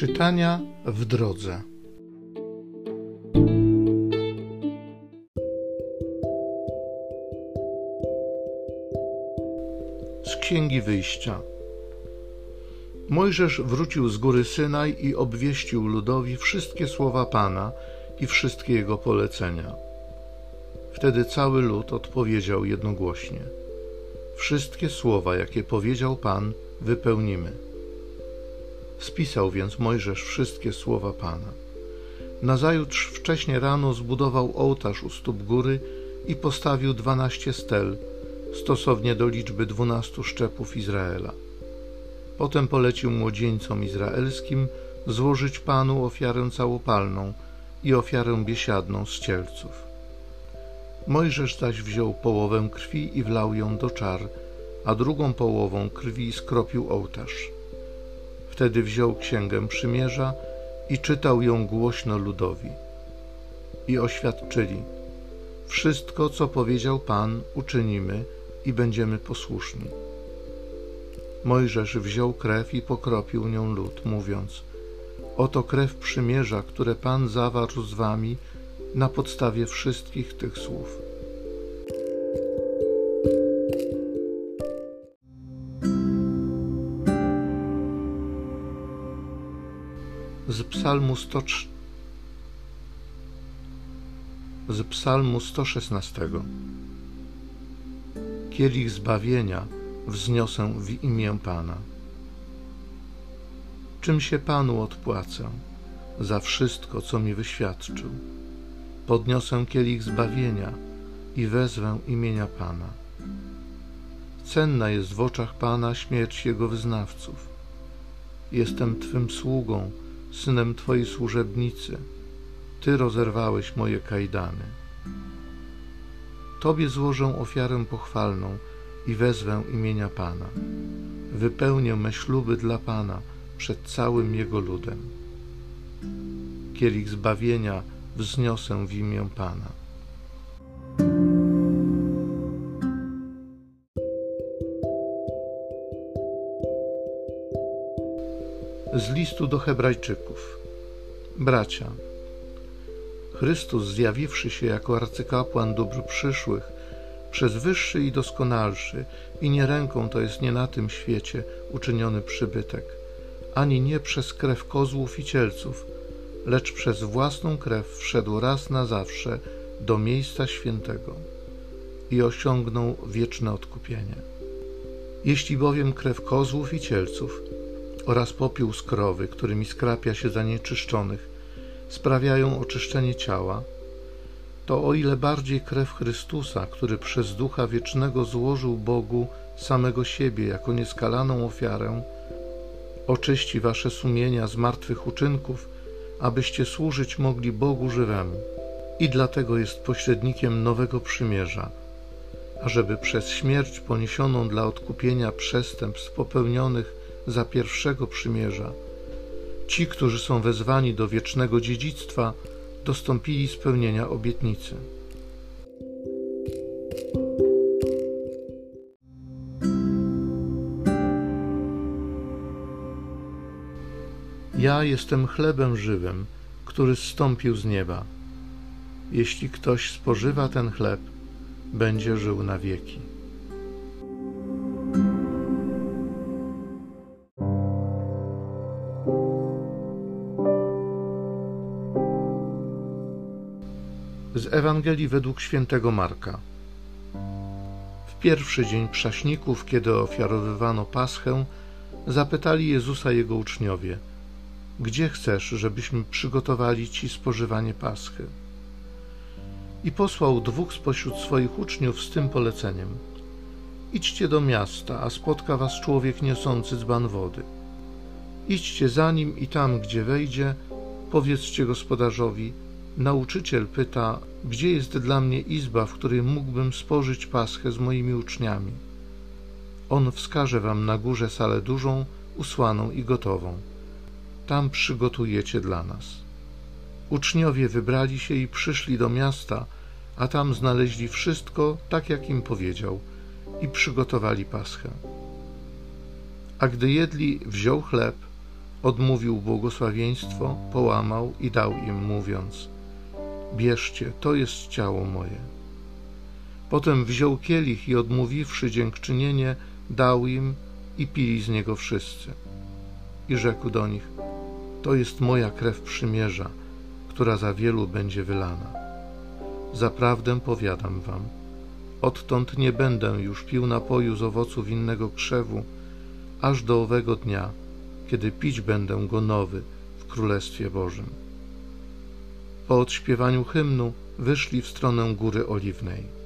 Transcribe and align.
Czytania 0.00 0.60
w 0.86 1.04
drodze. 1.04 1.62
Z 10.24 10.36
Księgi 10.36 10.82
Wyjścia. 10.82 11.40
Mojżesz 13.08 13.60
wrócił 13.60 14.08
z 14.08 14.16
góry 14.18 14.44
Synaj 14.44 14.96
i 15.00 15.14
obwieścił 15.14 15.88
ludowi 15.88 16.36
wszystkie 16.36 16.88
słowa 16.88 17.26
Pana 17.26 17.72
i 18.20 18.26
wszystkie 18.26 18.74
jego 18.74 18.98
polecenia. 18.98 19.74
Wtedy 20.92 21.24
cały 21.24 21.62
lud 21.62 21.92
odpowiedział 21.92 22.64
jednogłośnie: 22.64 23.40
Wszystkie 24.36 24.88
słowa, 24.88 25.36
jakie 25.36 25.64
powiedział 25.64 26.16
Pan, 26.16 26.52
wypełnimy. 26.80 27.69
Spisał 29.00 29.50
więc 29.50 29.78
Mojżesz 29.78 30.22
wszystkie 30.22 30.72
słowa 30.72 31.12
Pana. 31.12 31.52
Nazajutrz 32.42 33.06
wcześnie 33.06 33.60
rano 33.60 33.94
zbudował 33.94 34.52
ołtarz 34.56 35.02
u 35.02 35.10
stóp 35.10 35.42
góry 35.42 35.80
i 36.26 36.36
postawił 36.36 36.94
dwanaście 36.94 37.52
stel, 37.52 37.96
stosownie 38.62 39.14
do 39.14 39.28
liczby 39.28 39.66
dwunastu 39.66 40.22
szczepów 40.22 40.76
Izraela. 40.76 41.32
Potem 42.38 42.68
polecił 42.68 43.10
młodzieńcom 43.10 43.84
izraelskim 43.84 44.68
złożyć 45.06 45.58
Panu 45.58 46.04
ofiarę 46.04 46.50
całopalną 46.50 47.32
i 47.84 47.94
ofiarę 47.94 48.44
biesiadną 48.44 49.06
z 49.06 49.18
cielców. 49.18 49.72
Mojżesz 51.06 51.58
zaś 51.58 51.82
wziął 51.82 52.14
połowę 52.14 52.68
krwi 52.72 53.18
i 53.18 53.22
wlał 53.22 53.54
ją 53.54 53.76
do 53.76 53.90
czar, 53.90 54.28
a 54.84 54.94
drugą 54.94 55.32
połową 55.32 55.90
krwi 55.90 56.32
skropił 56.32 56.92
ołtarz. 56.92 57.59
Wtedy 58.50 58.82
wziął 58.82 59.14
księgę 59.14 59.68
przymierza 59.68 60.34
i 60.90 60.98
czytał 60.98 61.42
ją 61.42 61.66
głośno 61.66 62.18
ludowi. 62.18 62.70
I 63.88 63.98
oświadczyli: 63.98 64.82
Wszystko, 65.66 66.30
co 66.30 66.48
powiedział 66.48 66.98
Pan, 66.98 67.40
uczynimy 67.54 68.24
i 68.64 68.72
będziemy 68.72 69.18
posłuszni. 69.18 69.86
Mojżesz 71.44 71.98
wziął 71.98 72.32
krew 72.32 72.74
i 72.74 72.82
pokropił 72.82 73.48
nią 73.48 73.74
lud, 73.74 74.04
mówiąc: 74.04 74.62
Oto 75.36 75.62
krew 75.62 75.94
przymierza, 75.94 76.62
które 76.62 76.94
Pan 76.94 77.28
zawarł 77.28 77.82
z 77.82 77.94
wami 77.94 78.36
na 78.94 79.08
podstawie 79.08 79.66
wszystkich 79.66 80.36
tych 80.36 80.58
słów. 80.58 81.09
Z 90.50 90.62
psalmu 90.62 91.16
100, 91.16 91.42
z 94.68 94.86
psalmu 94.86 95.40
116 95.40 96.28
Kielich 98.50 98.90
zbawienia 98.90 99.66
wzniosę 100.06 100.72
w 100.78 101.04
imię 101.04 101.38
Pana. 101.42 101.76
Czym 104.00 104.20
się 104.20 104.38
Panu 104.38 104.82
odpłacę 104.82 105.50
za 106.20 106.40
wszystko, 106.40 107.02
co 107.02 107.18
mi 107.18 107.34
wyświadczył? 107.34 108.10
Podniosę 109.06 109.66
kielich 109.66 110.02
zbawienia 110.02 110.72
i 111.36 111.46
wezwę 111.46 111.98
imienia 112.08 112.46
Pana. 112.46 112.88
Cenna 114.44 114.90
jest 114.90 115.12
w 115.12 115.20
oczach 115.20 115.54
Pana 115.54 115.94
śmierć 115.94 116.46
Jego 116.46 116.68
wyznawców. 116.68 117.48
Jestem 118.52 119.00
Twym 119.00 119.30
sługą, 119.30 119.90
synem 120.32 120.74
Twojej 120.74 121.06
służebnicy. 121.06 121.98
Ty 122.80 122.96
rozerwałeś 122.96 123.76
moje 123.76 124.00
kajdany. 124.00 124.64
Tobie 126.60 126.88
złożę 126.88 127.38
ofiarę 127.38 127.84
pochwalną 127.84 128.58
i 129.06 129.14
wezwę 129.14 129.62
imienia 129.72 130.08
Pana. 130.08 130.46
Wypełnię 131.32 131.96
me 131.96 132.12
śluby 132.12 132.56
dla 132.56 132.78
Pana 132.78 133.20
przed 133.58 133.82
całym 133.82 134.34
Jego 134.34 134.60
ludem. 134.60 134.98
Kielich 136.74 137.08
zbawienia 137.08 137.82
wzniosę 138.16 138.86
w 138.86 138.92
imię 138.92 139.28
Pana. 139.34 139.68
Listu 149.40 149.56
do 149.56 149.58
Hebrajczyków. 149.58 150.58
Bracia, 151.36 151.90
Chrystus, 153.34 153.84
zjawiwszy 153.84 154.50
się 154.50 154.66
jako 154.66 154.96
arcykapłan 154.96 155.74
dóbr 155.74 156.02
przyszłych, 156.08 156.62
przez 157.30 157.52
wyższy 157.52 158.00
i 158.00 158.12
doskonalszy, 158.12 159.04
i 159.40 159.50
nie 159.50 159.66
ręką 159.66 160.08
to 160.08 160.20
jest 160.20 160.42
nie 160.42 160.52
na 160.52 160.66
tym 160.66 160.90
świecie 160.90 161.42
uczyniony 161.70 162.20
przybytek, 162.20 162.84
ani 163.54 163.80
nie 163.80 164.00
przez 164.00 164.34
krew 164.34 164.64
kozłów 164.64 165.18
i 165.18 165.24
cielców, 165.24 165.86
lecz 166.46 166.72
przez 166.72 167.02
własną 167.02 167.58
krew 167.58 167.86
wszedł 167.96 168.40
raz 168.40 168.70
na 168.70 168.86
zawsze 168.86 169.38
do 169.80 169.98
miejsca 169.98 170.46
świętego 170.46 171.14
i 172.10 172.22
osiągnął 172.22 172.96
wieczne 173.06 173.52
odkupienie. 173.52 174.16
Jeśli 175.24 175.56
bowiem 175.56 175.92
krew 175.92 176.24
kozłów 176.24 176.74
i 176.74 176.80
cielców 176.80 177.42
oraz 178.06 178.32
popiół 178.32 178.72
z 178.72 178.82
krowy, 178.82 179.28
którymi 179.28 179.64
skrapia 179.64 180.14
się 180.14 180.30
zanieczyszczonych, 180.30 181.28
sprawiają 181.88 182.60
oczyszczenie 182.60 183.14
ciała, 183.14 183.62
to 184.66 184.84
o 184.84 184.94
ile 184.94 185.16
bardziej 185.16 185.60
krew 185.60 185.92
Chrystusa, 185.92 186.66
który 186.66 186.98
przez 186.98 187.36
Ducha 187.36 187.66
Wiecznego 187.66 188.24
złożył 188.24 188.76
Bogu 188.76 189.26
samego 189.56 190.04
siebie 190.04 190.46
jako 190.46 190.72
nieskalaną 190.72 191.46
ofiarę, 191.46 192.02
oczyści 193.06 193.60
wasze 193.60 193.90
sumienia 193.90 194.46
z 194.46 194.56
martwych 194.56 195.06
uczynków, 195.06 195.68
abyście 196.20 196.64
służyć 196.64 197.18
mogli 197.18 197.52
Bogu 197.52 197.90
żywemu. 197.90 198.36
I 199.00 199.08
dlatego 199.08 199.58
jest 199.58 199.80
pośrednikiem 199.80 200.62
nowego 200.62 201.00
przymierza, 201.00 201.70
ażeby 202.62 202.96
przez 202.96 203.28
śmierć 203.28 203.80
poniesioną 203.80 204.48
dla 204.48 204.66
odkupienia 204.66 205.32
przestępstw 205.32 206.12
popełnionych 206.12 206.99
za 207.30 207.44
pierwszego 207.44 208.06
przymierza, 208.06 208.72
ci, 209.68 209.86
którzy 209.86 210.18
są 210.18 210.40
wezwani 210.40 210.94
do 210.94 211.08
wiecznego 211.08 211.60
dziedzictwa, 211.60 212.32
dostąpili 212.84 213.48
spełnienia 213.48 214.08
obietnicy. 214.08 214.74
Ja 224.58 224.84
jestem 224.84 225.26
chlebem 225.26 225.76
żywym, 225.76 226.26
który 226.64 226.96
zstąpił 226.96 227.56
z 227.56 227.64
nieba. 227.64 228.04
Jeśli 229.12 229.50
ktoś 229.50 229.90
spożywa 229.90 230.48
ten 230.48 230.70
chleb, 230.70 231.00
będzie 231.72 232.16
żył 232.16 232.42
na 232.42 232.58
wieki. 232.58 233.09
Z 244.34 244.54
Ewangelii 244.54 245.08
według 245.08 245.40
świętego 245.40 245.90
Marka. 245.90 246.38
W 248.06 248.20
pierwszy 248.20 248.66
dzień 248.66 248.88
prześników, 248.88 249.64
kiedy 249.64 249.94
ofiarowywano 249.94 250.84
paschę, 250.84 251.44
zapytali 252.06 252.68
Jezusa 252.68 253.12
jego 253.12 253.36
uczniowie: 253.36 253.98
Gdzie 254.80 255.08
chcesz, 255.08 255.44
żebyśmy 255.44 256.04
przygotowali 256.04 256.88
ci 256.88 257.08
spożywanie 257.08 257.74
paschy? 257.74 258.26
I 259.84 259.92
posłał 259.92 260.40
dwóch 260.40 260.72
spośród 260.72 261.16
swoich 261.16 261.58
uczniów 261.58 262.00
z 262.00 262.10
tym 262.10 262.28
poleceniem: 262.28 262.88
Idźcie 263.92 264.28
do 264.28 264.40
miasta, 264.40 265.00
a 265.00 265.10
spotka 265.10 265.56
was 265.56 265.80
człowiek 265.80 266.22
niosący 266.22 266.76
dzban 266.76 267.08
wody. 267.08 267.42
Idźcie 268.48 268.88
za 268.88 269.12
nim 269.12 269.38
i 269.38 269.46
tam, 269.46 269.80
gdzie 269.80 270.04
wejdzie, 270.04 270.54
powiedzcie 271.10 271.66
gospodarzowi: 271.66 272.52
Nauczyciel 272.96 273.66
pyta, 273.66 274.18
gdzie 274.44 274.70
jest 274.70 274.98
dla 274.98 275.20
mnie 275.20 275.40
izba, 275.40 275.86
w 275.86 275.92
której 275.92 276.22
mógłbym 276.22 276.72
spożyć 276.72 277.26
paschę 277.26 277.72
z 277.72 277.78
moimi 277.78 278.14
uczniami. 278.14 278.72
On 279.90 280.12
wskaże 280.12 280.60
wam 280.60 280.86
na 280.86 280.98
górze 280.98 281.30
salę 281.30 281.60
dużą, 281.60 282.04
usłaną 282.36 282.90
i 282.90 283.04
gotową. 283.04 283.58
Tam 284.46 284.70
przygotujecie 284.70 285.60
dla 285.60 285.82
nas. 285.82 286.04
Uczniowie 287.10 287.68
wybrali 287.68 288.18
się 288.18 288.34
i 288.34 288.48
przyszli 288.48 288.98
do 288.98 289.08
miasta, 289.08 289.66
a 290.16 290.28
tam 290.28 290.54
znaleźli 290.54 291.08
wszystko 291.08 291.76
tak, 291.88 292.08
jak 292.08 292.30
im 292.30 292.42
powiedział, 292.42 293.00
i 293.60 293.68
przygotowali 293.68 294.44
paschę. 294.44 294.90
A 296.58 296.68
gdy 296.68 296.90
jedli, 296.90 297.40
wziął 297.46 297.82
chleb, 297.82 298.14
odmówił 298.82 299.36
błogosławieństwo, 299.36 300.56
połamał 300.72 301.32
i 301.40 301.50
dał 301.50 301.72
im, 301.72 302.04
mówiąc: 302.04 302.68
Bierzcie, 303.56 304.12
to 304.20 304.34
jest 304.34 304.68
ciało 304.68 305.04
moje. 305.04 305.38
Potem 306.70 307.04
wziął 307.04 307.38
kielich 307.38 307.88
i 307.88 307.96
odmówiwszy 307.96 308.70
dziękczynienie, 308.70 309.56
dał 309.90 310.26
im 310.26 310.54
i 310.98 311.06
pili 311.06 311.42
z 311.42 311.48
niego 311.48 311.76
wszyscy. 311.76 312.30
I 313.28 313.36
rzekł 313.36 313.70
do 313.70 313.86
nich: 313.86 314.08
To 314.82 314.94
jest 314.94 315.20
moja 315.20 315.50
krew 315.50 315.80
przymierza, 315.80 316.50
która 317.08 317.36
za 317.36 317.54
wielu 317.54 317.86
będzie 317.86 318.24
wylana. 318.24 318.72
Zaprawdę 319.74 320.40
powiadam 320.40 321.00
wam, 321.00 321.22
odtąd 322.02 322.58
nie 322.58 322.72
będę 322.72 323.08
już 323.08 323.42
pił 323.44 323.66
napoju 323.66 324.16
z 324.16 324.22
owoców 324.22 324.68
innego 324.68 325.08
krzewu, 325.08 325.64
aż 326.40 326.62
do 326.62 326.82
owego 326.82 327.16
dnia, 327.16 327.50
kiedy 328.10 328.32
pić 328.32 328.60
będę 328.60 329.06
go 329.06 329.20
nowy 329.20 329.62
w 329.98 330.06
Królestwie 330.06 330.70
Bożym. 330.70 331.29
Po 332.70 332.80
odśpiewaniu 332.80 333.44
hymnu 333.44 333.92
wyszli 334.18 334.62
w 334.62 334.66
stronę 334.66 335.14
Góry 335.14 335.46
Oliwnej. 335.46 336.19